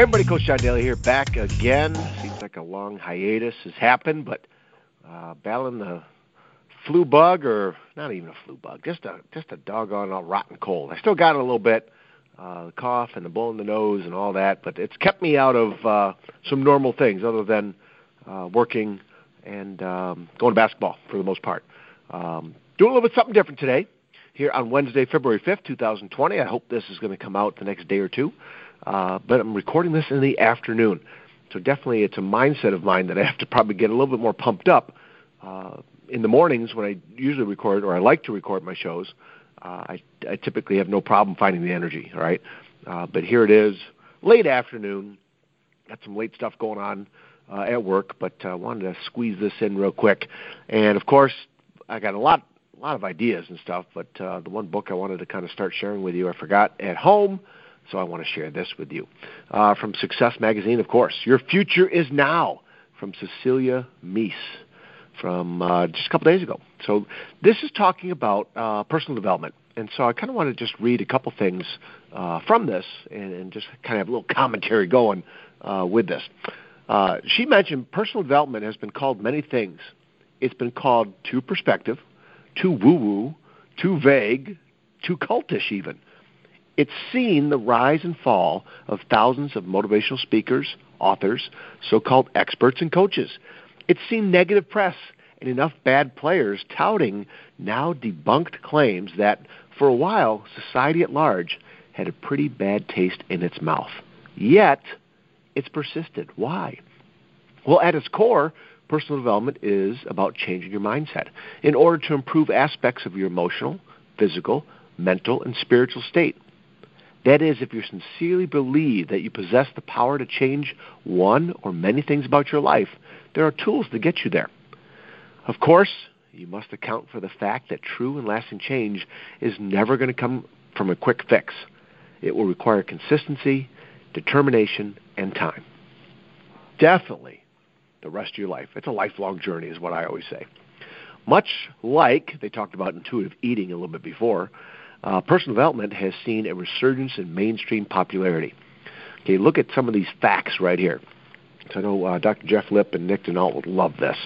[0.00, 1.94] Hey everybody, Coach John Daly here, back again.
[2.22, 4.46] Seems like a long hiatus has happened, but
[5.06, 6.02] uh, battling the
[6.86, 10.56] flu bug, or not even a flu bug, just a just a doggone all rotten
[10.56, 10.90] cold.
[10.90, 11.90] I still got a little bit,
[12.38, 15.20] uh, the cough and the blow in the nose and all that, but it's kept
[15.20, 16.14] me out of uh,
[16.48, 17.74] some normal things other than
[18.26, 19.00] uh, working
[19.44, 21.62] and um, going to basketball for the most part.
[22.08, 23.86] Um, doing a little bit something different today
[24.32, 26.40] here on Wednesday, February 5th, 2020.
[26.40, 28.32] I hope this is going to come out the next day or two.
[28.86, 31.00] Uh, but I'm recording this in the afternoon.
[31.52, 34.06] So definitely it's a mindset of mine that I have to probably get a little
[34.06, 34.94] bit more pumped up.
[35.42, 39.12] Uh, in the mornings when I usually record, or I like to record my shows,
[39.62, 42.40] uh, I, I typically have no problem finding the energy, all right?
[42.86, 43.76] Uh, but here it is,
[44.22, 45.18] late afternoon.
[45.88, 47.06] Got some late stuff going on
[47.52, 50.28] uh, at work, but uh, wanted to squeeze this in real quick.
[50.68, 51.32] And of course,
[51.88, 53.86] I got a lot, a lot of ideas and stuff.
[53.92, 56.36] But uh, the one book I wanted to kind of start sharing with you, I
[56.36, 57.40] forgot at home
[57.90, 59.06] so I want to share this with you.
[59.50, 61.14] Uh, from Success Magazine, of course.
[61.24, 62.60] Your Future is Now
[62.98, 64.32] from Cecilia Meis
[65.20, 66.60] from uh, just a couple days ago.
[66.86, 67.06] So
[67.42, 69.54] this is talking about uh, personal development.
[69.76, 71.64] And so I kind of want to just read a couple things
[72.12, 75.22] uh, from this and, and, just kind of have a little commentary going
[75.60, 76.22] uh, with this.
[76.88, 79.78] Uh, she mentioned personal development has been called many things.
[80.40, 81.98] It's been called too perspective,
[82.60, 83.34] too woo woo,
[83.80, 84.58] too vague,
[85.02, 85.98] too cultish, even.
[86.80, 91.50] It's seen the rise and fall of thousands of motivational speakers, authors,
[91.90, 93.32] so called experts, and coaches.
[93.86, 94.94] It's seen negative press
[95.42, 97.26] and enough bad players touting
[97.58, 99.40] now debunked claims that,
[99.78, 101.58] for a while, society at large
[101.92, 103.90] had a pretty bad taste in its mouth.
[104.34, 104.80] Yet,
[105.54, 106.30] it's persisted.
[106.36, 106.78] Why?
[107.66, 108.54] Well, at its core,
[108.88, 111.26] personal development is about changing your mindset
[111.62, 113.78] in order to improve aspects of your emotional,
[114.18, 114.64] physical,
[114.96, 116.38] mental, and spiritual state.
[117.24, 121.72] That is, if you sincerely believe that you possess the power to change one or
[121.72, 122.88] many things about your life,
[123.34, 124.48] there are tools to get you there.
[125.46, 125.90] Of course,
[126.32, 129.06] you must account for the fact that true and lasting change
[129.40, 131.52] is never going to come from a quick fix.
[132.22, 133.68] It will require consistency,
[134.14, 135.64] determination, and time.
[136.78, 137.42] Definitely
[138.02, 138.68] the rest of your life.
[138.76, 140.46] It's a lifelong journey, is what I always say.
[141.26, 141.48] Much
[141.82, 144.50] like they talked about intuitive eating a little bit before,
[145.02, 148.54] uh, personal development has seen a resurgence in mainstream popularity.
[149.22, 151.00] Okay, look at some of these facts right here.
[151.72, 152.46] So I know uh, Dr.
[152.46, 154.16] Jeff Lip and Nick Denault would love this.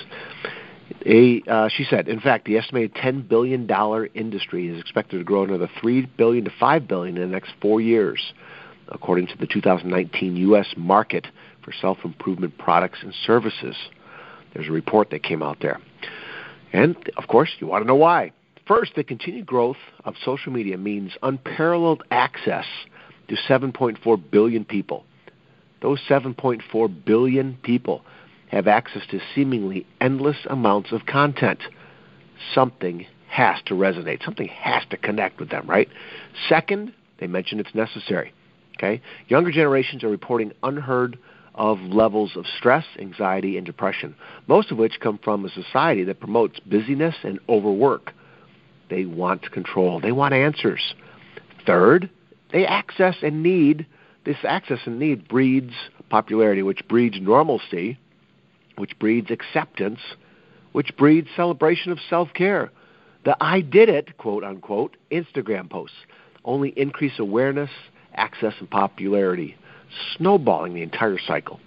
[1.06, 3.68] A, uh, she said, in fact, the estimated $10 billion
[4.14, 7.80] industry is expected to grow another 3 billion to 5 billion in the next four
[7.80, 8.32] years,
[8.88, 10.74] according to the 2019 U.S.
[10.76, 11.26] market
[11.62, 13.76] for self-improvement products and services.
[14.52, 15.80] There's a report that came out there.
[16.72, 18.32] And, of course, you want to know why.
[18.66, 22.64] First, the continued growth of social media means unparalleled access
[23.28, 25.04] to 7.4 billion people.
[25.82, 28.02] Those 7.4 billion people
[28.48, 31.60] have access to seemingly endless amounts of content.
[32.54, 34.24] Something has to resonate.
[34.24, 35.88] Something has to connect with them, right?
[36.48, 38.32] Second, they mention it's necessary.
[38.78, 39.02] Okay?
[39.28, 41.18] Younger generations are reporting unheard
[41.54, 44.14] of levels of stress, anxiety, and depression,
[44.46, 48.12] most of which come from a society that promotes busyness and overwork.
[48.90, 50.00] They want control.
[50.00, 50.94] They want answers.
[51.66, 52.10] Third,
[52.52, 53.86] they access and need
[54.24, 55.72] this access and need breeds
[56.08, 57.98] popularity, which breeds normalcy,
[58.76, 60.00] which breeds acceptance,
[60.72, 62.70] which breeds celebration of self-care.
[63.24, 65.96] The I did it, quote unquote, Instagram posts
[66.44, 67.70] only increase awareness,
[68.14, 69.56] access, and popularity,
[70.16, 71.60] snowballing the entire cycle.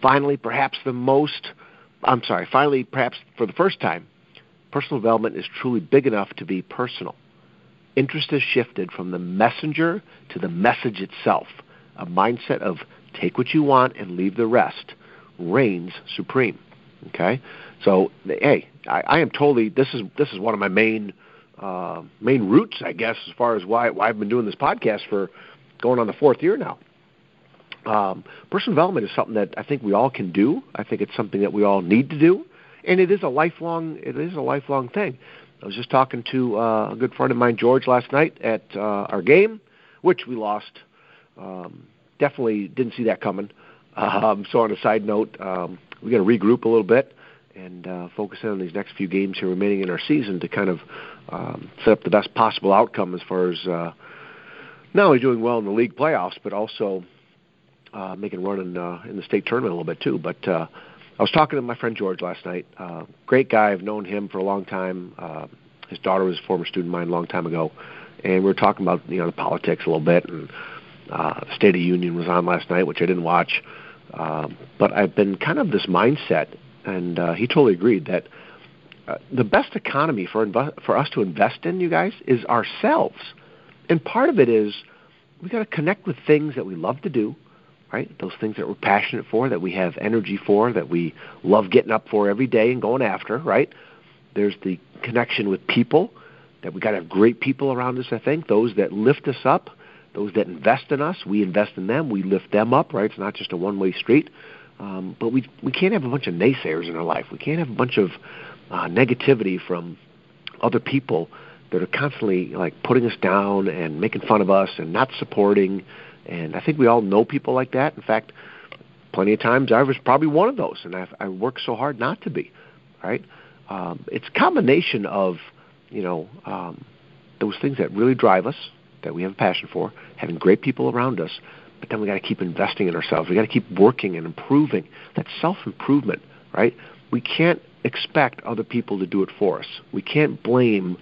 [0.00, 1.48] Finally, perhaps the most,
[2.02, 4.06] I'm sorry, finally, perhaps for the first time,
[4.72, 7.14] personal development is truly big enough to be personal.
[7.94, 11.46] Interest has shifted from the messenger to the message itself.
[11.96, 12.78] A mindset of
[13.20, 14.94] take what you want and leave the rest
[15.38, 16.58] reigns supreme.
[17.08, 17.40] Okay,
[17.84, 19.68] so hey, I, I am totally.
[19.68, 21.12] This is this is one of my main
[21.58, 25.00] uh, main roots, I guess, as far as why why I've been doing this podcast
[25.10, 25.28] for
[25.82, 26.78] going on the fourth year now.
[27.84, 30.62] Um, personal development is something that I think we all can do.
[30.74, 32.46] I think it's something that we all need to do
[32.84, 35.18] and it is a lifelong it is a lifelong thing.
[35.62, 38.62] I was just talking to uh, a good friend of mine, George, last night at
[38.74, 39.60] uh, our game,
[40.00, 40.72] which we lost.
[41.38, 41.86] Um,
[42.18, 43.50] definitely didn't see that coming.
[43.94, 47.14] Um, so, on a side note, um, we got to regroup a little bit
[47.54, 50.48] and uh, focus in on these next few games here remaining in our season to
[50.48, 50.80] kind of
[51.28, 53.92] um, set up the best possible outcome as far as uh,
[54.94, 57.04] not only doing well in the league playoffs, but also
[57.92, 60.18] uh, making a run in, uh, in the state tournament a little bit too.
[60.18, 60.66] But uh,
[61.22, 62.66] I was talking to my friend George last night.
[62.76, 63.70] Uh, great guy.
[63.70, 65.14] I've known him for a long time.
[65.16, 65.46] Uh,
[65.88, 67.70] his daughter was a former student of mine a long time ago,
[68.24, 70.50] and we were talking about you know the politics a little bit and
[71.10, 73.62] Uh, State of Union was on last night, which I didn't watch.
[74.14, 78.26] Um, but I've been kind of this mindset, and uh, he totally agreed that
[79.06, 83.20] uh, the best economy for inv- for us to invest in, you guys, is ourselves.
[83.88, 84.74] And part of it is
[85.40, 87.36] we got to connect with things that we love to do,
[87.92, 88.10] right?
[88.20, 91.90] Those things that we're passionate for, that we have energy for, that we love getting
[91.90, 93.68] up for every day and going after, right?
[94.34, 96.10] There's the connection with people
[96.62, 98.06] that we got to have great people around us.
[98.10, 99.70] I think those that lift us up,
[100.14, 103.10] those that invest in us, we invest in them, we lift them up, right?
[103.10, 104.30] It's not just a one-way street.
[104.78, 107.26] Um, but we we can't have a bunch of naysayers in our life.
[107.30, 108.10] We can't have a bunch of
[108.70, 109.96] uh, negativity from
[110.60, 111.28] other people
[111.72, 115.84] that are constantly like putting us down and making fun of us and not supporting.
[116.26, 117.96] And I think we all know people like that.
[117.96, 118.32] In fact,
[119.12, 121.98] plenty of times I was probably one of those, and I've, I worked so hard
[121.98, 122.52] not to be.
[123.02, 123.24] Right?
[123.68, 125.36] Um, it's a combination of
[125.88, 126.84] you know um,
[127.40, 128.56] those things that really drive us,
[129.02, 131.40] that we have a passion for, having great people around us,
[131.80, 133.28] but then we got to keep investing in ourselves.
[133.28, 134.86] We got to keep working and improving.
[135.16, 136.22] That self improvement,
[136.54, 136.76] right?
[137.10, 139.66] We can't expect other people to do it for us.
[139.92, 140.96] We can't blame,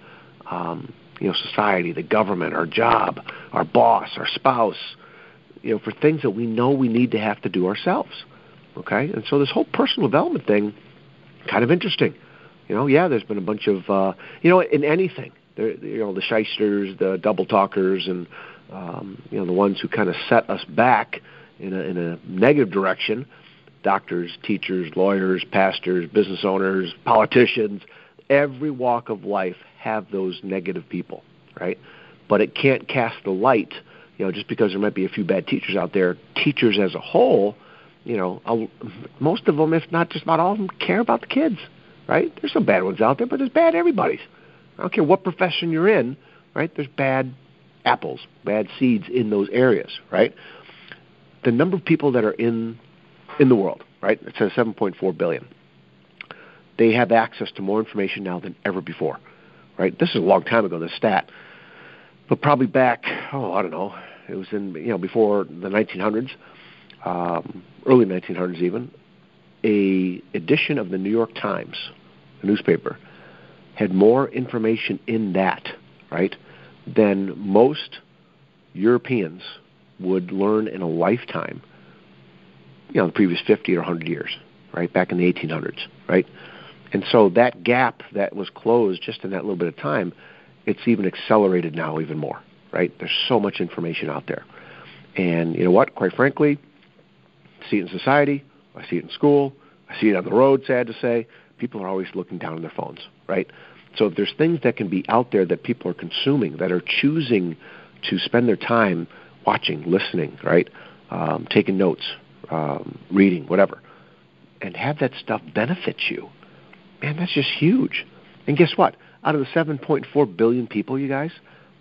[0.50, 3.20] um, you know, society, the government, our job,
[3.52, 4.76] our boss, our spouse,
[5.62, 8.11] you know, for things that we know we need to have to do ourselves.
[8.76, 10.75] Okay, and so this whole personal development thing,
[11.50, 12.14] kind of interesting.
[12.69, 15.99] You know, yeah, there's been a bunch of, uh, you know, in anything, there, you
[15.99, 18.26] know, the shysters, the double talkers, and
[18.70, 21.20] um, you know, the ones who kind of set us back
[21.58, 23.26] in a in a negative direction
[23.82, 27.82] doctors, teachers, lawyers, pastors, business owners, politicians,
[28.29, 31.23] every walk of life have those negative people,
[31.59, 31.79] right?
[32.29, 33.73] But it can't cast the light,
[34.19, 36.17] you know, just because there might be a few bad teachers out there.
[36.37, 37.56] Teachers as a whole,
[38.05, 38.69] you know,
[39.19, 41.56] most of them, if not just about all of them, care about the kids,
[42.06, 42.32] right?
[42.41, 44.21] There's some bad ones out there, but there's bad everybody's.
[44.79, 46.17] I don't care what profession you're in,
[46.55, 46.71] right?
[46.75, 47.35] There's bad
[47.85, 50.35] apples, bad seeds in those areas, right?
[51.44, 52.79] The number of people that are in
[53.38, 54.21] in the world, right?
[54.23, 55.49] It says 7.4 billion.
[56.79, 59.19] They have access to more information now than ever before,
[59.81, 59.99] right?
[59.99, 61.31] This is a long time ago, this stat,
[62.29, 63.94] but probably back, oh, I don't know,
[64.29, 66.31] it was in you know before the 1900s,
[67.05, 68.91] um, early 1900s even.
[69.65, 71.77] A edition of the New York Times,
[72.41, 72.99] the newspaper,
[73.75, 75.67] had more information in that,
[76.11, 76.35] right,
[76.87, 77.99] than most
[78.75, 79.43] Europeans
[79.99, 81.62] would learn in a lifetime
[82.91, 84.37] you know the previous 50 or 100 years,
[84.73, 86.26] right back in the 1800s, right?
[86.92, 90.12] And so that gap that was closed just in that little bit of time,
[90.66, 92.40] it's even accelerated now even more,
[92.72, 92.92] right?
[92.98, 94.44] There's so much information out there,
[95.16, 95.94] and you know what?
[95.94, 96.58] Quite frankly,
[97.60, 98.44] I see it in society,
[98.76, 99.52] I see it in school,
[99.88, 100.62] I see it on the road.
[100.66, 101.26] Sad to say,
[101.58, 103.48] people are always looking down on their phones, right?
[103.96, 106.82] So if there's things that can be out there that people are consuming, that are
[106.84, 107.56] choosing
[108.08, 109.06] to spend their time
[109.46, 110.69] watching, listening, right,
[111.10, 112.04] um, taking notes,
[112.50, 113.81] um, reading, whatever,
[114.62, 116.28] and have that stuff benefit you,
[117.02, 118.06] man, that's just huge.
[118.47, 118.97] And guess what?
[119.25, 121.31] Out of the 7.4 billion people, you guys,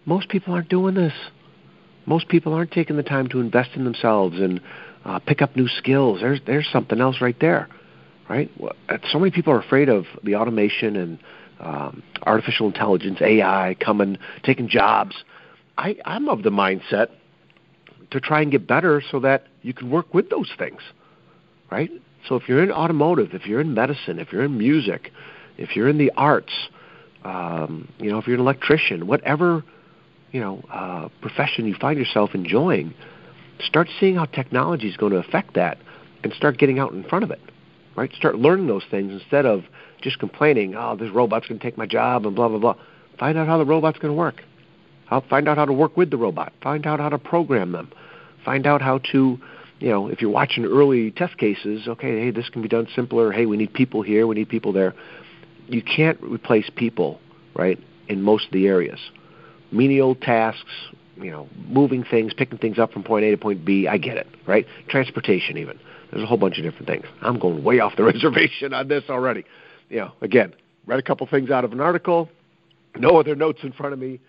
[0.05, 1.13] most people aren't doing this.
[2.05, 4.61] Most people aren't taking the time to invest in themselves and
[5.05, 6.21] uh, pick up new skills.
[6.21, 7.69] There's there's something else right there,
[8.27, 8.49] right?
[9.11, 11.19] So many people are afraid of the automation and
[11.59, 15.15] um, artificial intelligence, AI coming, taking jobs.
[15.77, 17.07] I, I'm of the mindset
[18.11, 20.81] to try and get better so that you can work with those things,
[21.71, 21.91] right?
[22.29, 25.11] So if you're in automotive, if you're in medicine, if you're in music,
[25.57, 26.53] if you're in the arts,
[27.25, 29.63] um, you know, if you're an electrician, whatever,
[30.31, 32.93] you know, uh, profession you find yourself enjoying,
[33.61, 35.79] start seeing how technology is going to affect that
[36.23, 37.41] and start getting out in front of it,
[37.95, 38.13] right?
[38.13, 39.63] Start learning those things instead of
[40.01, 42.75] just complaining, oh, this robot's going to take my job and blah, blah, blah.
[43.17, 44.43] Find out how the robot's going to work.
[45.29, 46.53] Find out how to work with the robot.
[46.61, 47.91] Find out how to program them.
[48.45, 49.39] Find out how to,
[49.79, 53.31] you know, if you're watching early test cases, okay, hey, this can be done simpler.
[53.31, 54.93] Hey, we need people here, we need people there.
[55.67, 57.19] You can't replace people,
[57.55, 58.99] right, in most of the areas.
[59.71, 60.71] Menial tasks,
[61.15, 64.17] you know, moving things, picking things up from point A to point B, I get
[64.17, 64.65] it, right?
[64.89, 65.79] Transportation even.
[66.11, 67.05] There's a whole bunch of different things.
[67.21, 69.45] I'm going way off the reservation on this already.
[69.89, 70.53] You know, again,
[70.87, 72.29] read a couple things out of an article,
[72.97, 74.19] no other notes in front of me.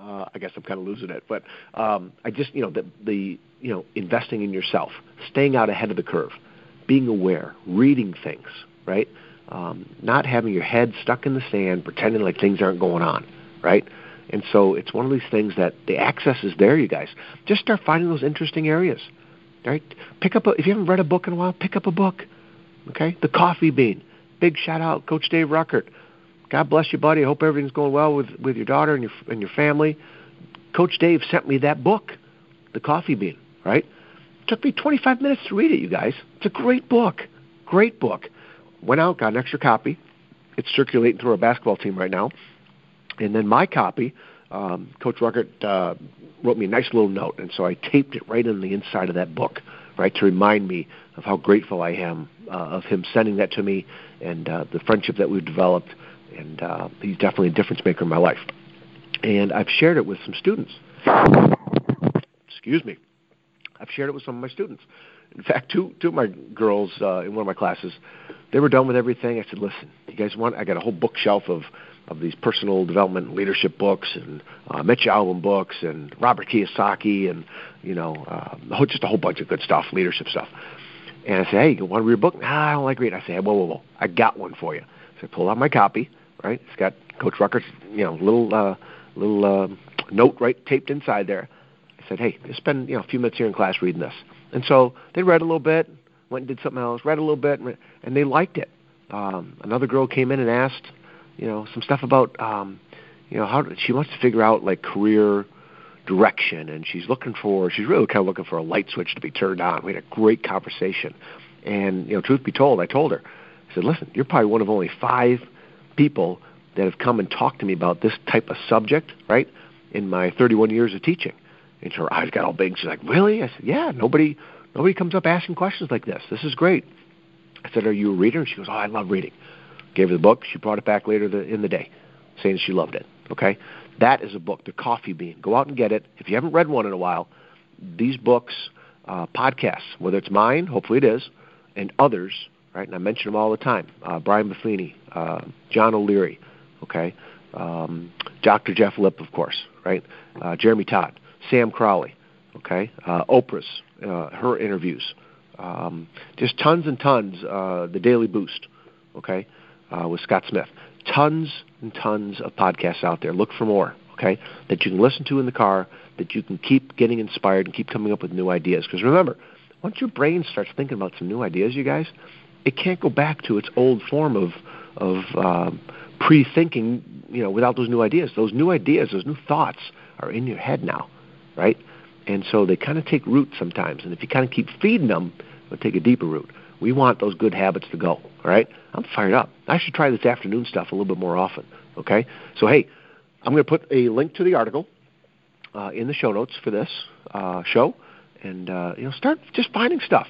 [0.00, 1.42] Uh, I guess I'm kind of losing it, but
[1.74, 4.92] um, I just you know the the you know investing in yourself,
[5.30, 6.30] staying out ahead of the curve,
[6.86, 8.46] being aware, reading things,
[8.86, 9.08] right?
[9.50, 13.26] Um, not having your head stuck in the sand, pretending like things aren't going on,
[13.62, 13.86] right?
[14.30, 17.08] And so it's one of these things that the access is there, you guys.
[17.46, 19.00] Just start finding those interesting areas,
[19.66, 19.82] right?
[20.20, 21.90] Pick up a, if you haven't read a book in a while, pick up a
[21.90, 22.24] book.
[22.88, 24.02] Okay, The Coffee Bean.
[24.40, 25.88] Big shout out, Coach Dave Ruckert.
[26.50, 27.22] God bless you, buddy.
[27.22, 29.96] I hope everything's going well with with your daughter and your and your family.
[30.74, 32.12] Coach Dave sent me that book,
[32.74, 33.38] The Coffee Bean.
[33.64, 33.84] right?
[33.84, 36.14] It took me 25 minutes to read it, you guys.
[36.36, 37.22] It's a great book.
[37.66, 38.28] Great book.
[38.82, 39.98] Went out, got an extra copy.
[40.56, 42.30] It's circulating through our basketball team right now.
[43.18, 44.14] And then my copy,
[44.50, 45.94] um, Coach Ruckert uh,
[46.42, 49.08] wrote me a nice little note, and so I taped it right on the inside
[49.08, 49.60] of that book,
[49.98, 53.62] right, to remind me of how grateful I am uh, of him sending that to
[53.62, 53.86] me
[54.20, 55.88] and uh, the friendship that we've developed.
[56.36, 58.38] And uh, he's definitely a difference maker in my life.
[59.22, 60.72] And I've shared it with some students.
[62.48, 62.96] Excuse me.
[63.80, 64.82] I've shared it with some of my students.
[65.34, 67.92] In fact, two two of my girls uh, in one of my classes,
[68.52, 69.38] they were done with everything.
[69.38, 70.56] I said, "Listen, you guys want?
[70.56, 71.62] I got a whole bookshelf of
[72.08, 77.30] of these personal development and leadership books and uh, Mitch Albom books and Robert Kiyosaki
[77.30, 77.44] and
[77.82, 80.48] you know uh, just a whole bunch of good stuff, leadership stuff."
[81.26, 83.18] And I said, "Hey, you want to read a book?" Nah, I don't like reading.
[83.18, 83.82] I said, "Whoa, whoa, whoa!
[84.00, 84.82] I got one for you."
[85.20, 86.10] So I pulled out my copy.
[86.42, 88.76] Right, it's got Coach Ruckert's you know little uh,
[89.14, 89.68] little uh,
[90.10, 91.48] note right taped inside there.
[91.98, 94.14] I said, "Hey, just spend you know a few minutes here in class reading this."
[94.52, 95.88] And so they read a little bit,
[96.30, 98.70] went and did something else, read a little bit, and they liked it.
[99.10, 100.86] Um, another girl came in and asked,
[101.36, 102.80] you know, some stuff about, um,
[103.28, 105.44] you know, how she wants to figure out like career
[106.06, 109.20] direction, and she's looking for, she's really kind of looking for a light switch to
[109.20, 109.84] be turned on.
[109.84, 111.14] We had a great conversation,
[111.64, 113.22] and you know, truth be told, I told her,
[113.70, 115.40] I said, listen, you're probably one of only five
[115.96, 116.40] people
[116.76, 119.48] that have come and talked to me about this type of subject, right?
[119.92, 121.32] In my 31 years of teaching.
[121.82, 122.76] And her eyes got all big.
[122.76, 123.90] She's like, "Really?" I said, "Yeah.
[123.94, 124.36] Nobody,
[124.74, 126.22] nobody comes up asking questions like this.
[126.30, 126.84] This is great."
[127.64, 129.32] I said, "Are you a reader?" And she goes, "Oh, I love reading."
[129.94, 130.44] Gave her the book.
[130.44, 131.90] She brought it back later the, in the day,
[132.42, 133.06] saying she loved it.
[133.30, 133.58] Okay,
[133.98, 135.36] that is a book, The Coffee Bean.
[135.40, 136.06] Go out and get it.
[136.18, 137.28] If you haven't read one in a while,
[137.80, 138.54] these books,
[139.06, 141.28] uh, podcasts, whether it's mine, hopefully it is,
[141.76, 142.32] and others,
[142.74, 142.86] right?
[142.86, 143.86] And I mention them all the time.
[144.02, 146.38] Uh, Brian Buffini, uh, John O'Leary,
[146.82, 147.14] okay,
[147.54, 148.12] um,
[148.42, 148.74] Dr.
[148.74, 150.02] Jeff Lip, of course, right?
[150.40, 151.18] Uh, Jeremy Todd.
[151.48, 152.14] Sam Crowley,
[152.56, 153.66] okay, uh, Oprah's,
[154.02, 155.14] uh, her interviews,
[155.58, 157.42] um, just tons and tons.
[157.44, 158.66] Uh, the Daily Boost,
[159.16, 159.46] okay,
[159.90, 160.68] uh, with Scott Smith.
[161.14, 161.50] Tons
[161.80, 163.32] and tons of podcasts out there.
[163.32, 164.38] Look for more, okay,
[164.68, 165.86] that you can listen to in the car,
[166.18, 168.84] that you can keep getting inspired and keep coming up with new ideas.
[168.86, 169.36] Because remember,
[169.82, 172.06] once your brain starts thinking about some new ideas, you guys,
[172.64, 174.50] it can't go back to its old form of
[175.00, 175.70] of uh,
[176.20, 178.30] pre-thinking, you know, without those new ideas.
[178.36, 179.78] Those new ideas, those new thoughts
[180.20, 181.08] are in your head now
[181.60, 181.76] right?
[182.26, 184.04] And so they kind of take root sometimes.
[184.04, 185.32] And if you kind of keep feeding them,
[185.68, 186.50] they'll take a deeper root.
[186.80, 188.12] We want those good habits to go.
[188.12, 188.68] All right?
[188.94, 189.50] I'm fired up.
[189.68, 191.66] I should try this afternoon stuff a little bit more often.
[191.98, 192.26] Okay?
[192.56, 192.88] So hey,
[193.42, 194.86] I'm going to put a link to the article
[195.74, 196.88] uh, in the show notes for this
[197.32, 197.94] uh, show,
[198.42, 200.26] and uh, you know, start just finding stuff.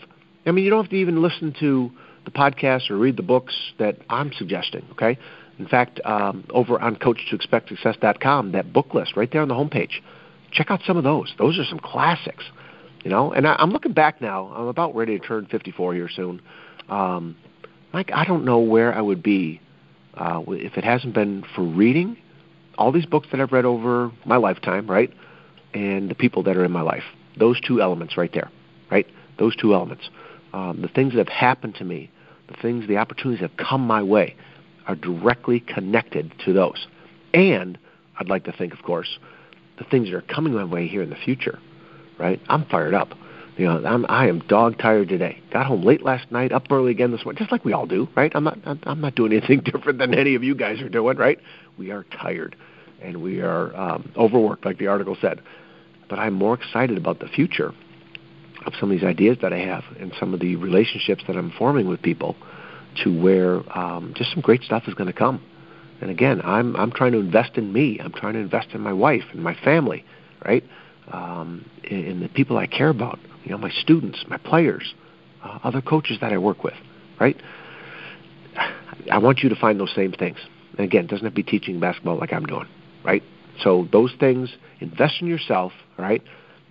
[0.46, 1.90] I mean, you don't have to even listen to
[2.24, 4.84] the podcast or read the books that I'm suggesting.
[4.92, 5.18] Okay?
[5.58, 10.00] In fact, um, over on CoachToExpectSuccess.com, that book list right there on the homepage
[10.50, 11.32] check out some of those.
[11.38, 12.44] Those are some classics,
[13.04, 13.32] you know.
[13.32, 14.46] And I, I'm looking back now.
[14.54, 16.42] I'm about ready to turn 54 here soon.
[16.88, 17.36] Um,
[17.92, 19.60] Mike, I don't know where I would be
[20.14, 22.16] uh, if it hasn't been for reading
[22.78, 25.12] all these books that I've read over my lifetime, right?
[25.74, 27.02] And the people that are in my life.
[27.38, 28.50] Those two elements right there,
[28.90, 29.06] right?
[29.38, 30.08] Those two elements.
[30.52, 32.10] Um, the things that have happened to me,
[32.48, 34.36] the things, the opportunities that have come my way
[34.86, 36.86] are directly connected to those.
[37.32, 37.78] And
[38.18, 39.18] I'd like to think, of course,
[39.78, 41.58] the things that are coming my way here in the future,
[42.18, 42.40] right?
[42.48, 43.10] I'm fired up.
[43.56, 45.38] You know, I'm I am dog tired today.
[45.52, 48.08] Got home late last night, up early again this morning, just like we all do,
[48.16, 48.32] right?
[48.34, 51.38] I'm not I'm not doing anything different than any of you guys are doing, right?
[51.78, 52.56] We are tired,
[53.02, 55.42] and we are um, overworked, like the article said.
[56.08, 57.74] But I'm more excited about the future
[58.66, 61.50] of some of these ideas that I have and some of the relationships that I'm
[61.52, 62.36] forming with people,
[63.04, 65.42] to where um, just some great stuff is going to come.
[66.00, 68.00] And again, I'm I'm trying to invest in me.
[68.02, 70.04] I'm trying to invest in my wife and my family,
[70.44, 70.64] right?
[71.12, 73.18] Um, in, in the people I care about.
[73.44, 74.94] You know, my students, my players,
[75.42, 76.74] uh, other coaches that I work with,
[77.18, 77.36] right?
[79.10, 80.38] I want you to find those same things.
[80.76, 82.68] And again, doesn't have to be teaching basketball like I'm doing,
[83.04, 83.22] right?
[83.62, 84.50] So those things,
[84.80, 86.22] invest in yourself, right?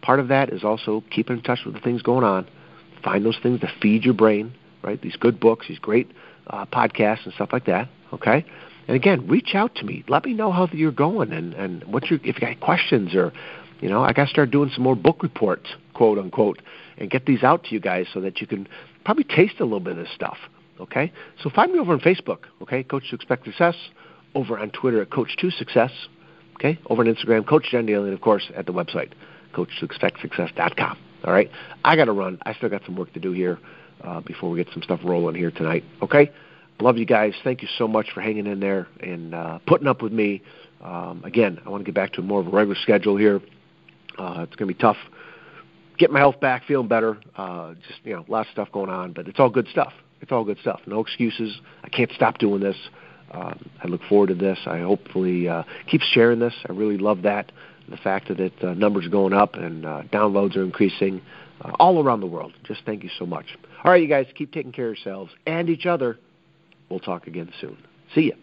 [0.01, 2.47] Part of that is also keeping in touch with the things going on.
[3.03, 4.53] Find those things to feed your brain,
[4.83, 5.01] right?
[5.01, 6.11] These good books, these great
[6.47, 8.45] uh, podcasts and stuff like that, okay?
[8.87, 10.03] And again, reach out to me.
[10.07, 13.31] Let me know how you're going and and what you if you got questions or
[13.81, 16.61] you know, I got to start doing some more book reports, quote unquote,
[16.97, 18.67] and get these out to you guys so that you can
[19.05, 20.37] probably taste a little bit of this stuff.
[20.79, 22.39] Okay, so find me over on Facebook.
[22.61, 23.75] Okay, Coach to Expect Success.
[24.35, 25.91] Over on Twitter at Coach to Success.
[26.55, 29.11] Okay, over on Instagram, Coach John Daly, and of course at the website,
[29.53, 30.97] CoachToExpectSuccess.com.
[31.25, 31.49] All right,
[31.83, 32.39] I got to run.
[32.45, 33.59] I still got some work to do here
[34.03, 35.83] uh, before we get some stuff rolling here tonight.
[36.01, 36.31] Okay.
[36.81, 37.33] Love you guys.
[37.43, 40.41] Thank you so much for hanging in there and uh, putting up with me.
[40.81, 43.41] Um, again, I want to get back to more of a regular schedule here.
[44.17, 44.95] Uh, it's going to be tough
[45.99, 47.17] get my health back, feeling better.
[47.35, 49.93] Uh, just you know, a lot of stuff going on, but it's all good stuff.
[50.21, 50.79] It's all good stuff.
[50.87, 51.59] No excuses.
[51.83, 52.77] I can't stop doing this.
[53.31, 54.57] Um, I look forward to this.
[54.65, 56.53] I hopefully uh, keep sharing this.
[56.67, 57.51] I really love that.
[57.89, 61.21] The fact that it, uh, numbers are going up and uh, downloads are increasing
[61.61, 62.53] uh, all around the world.
[62.63, 63.57] Just thank you so much.
[63.83, 66.17] All right, you guys, keep taking care of yourselves and each other.
[66.89, 67.77] We'll talk again soon.
[68.13, 68.35] See ya.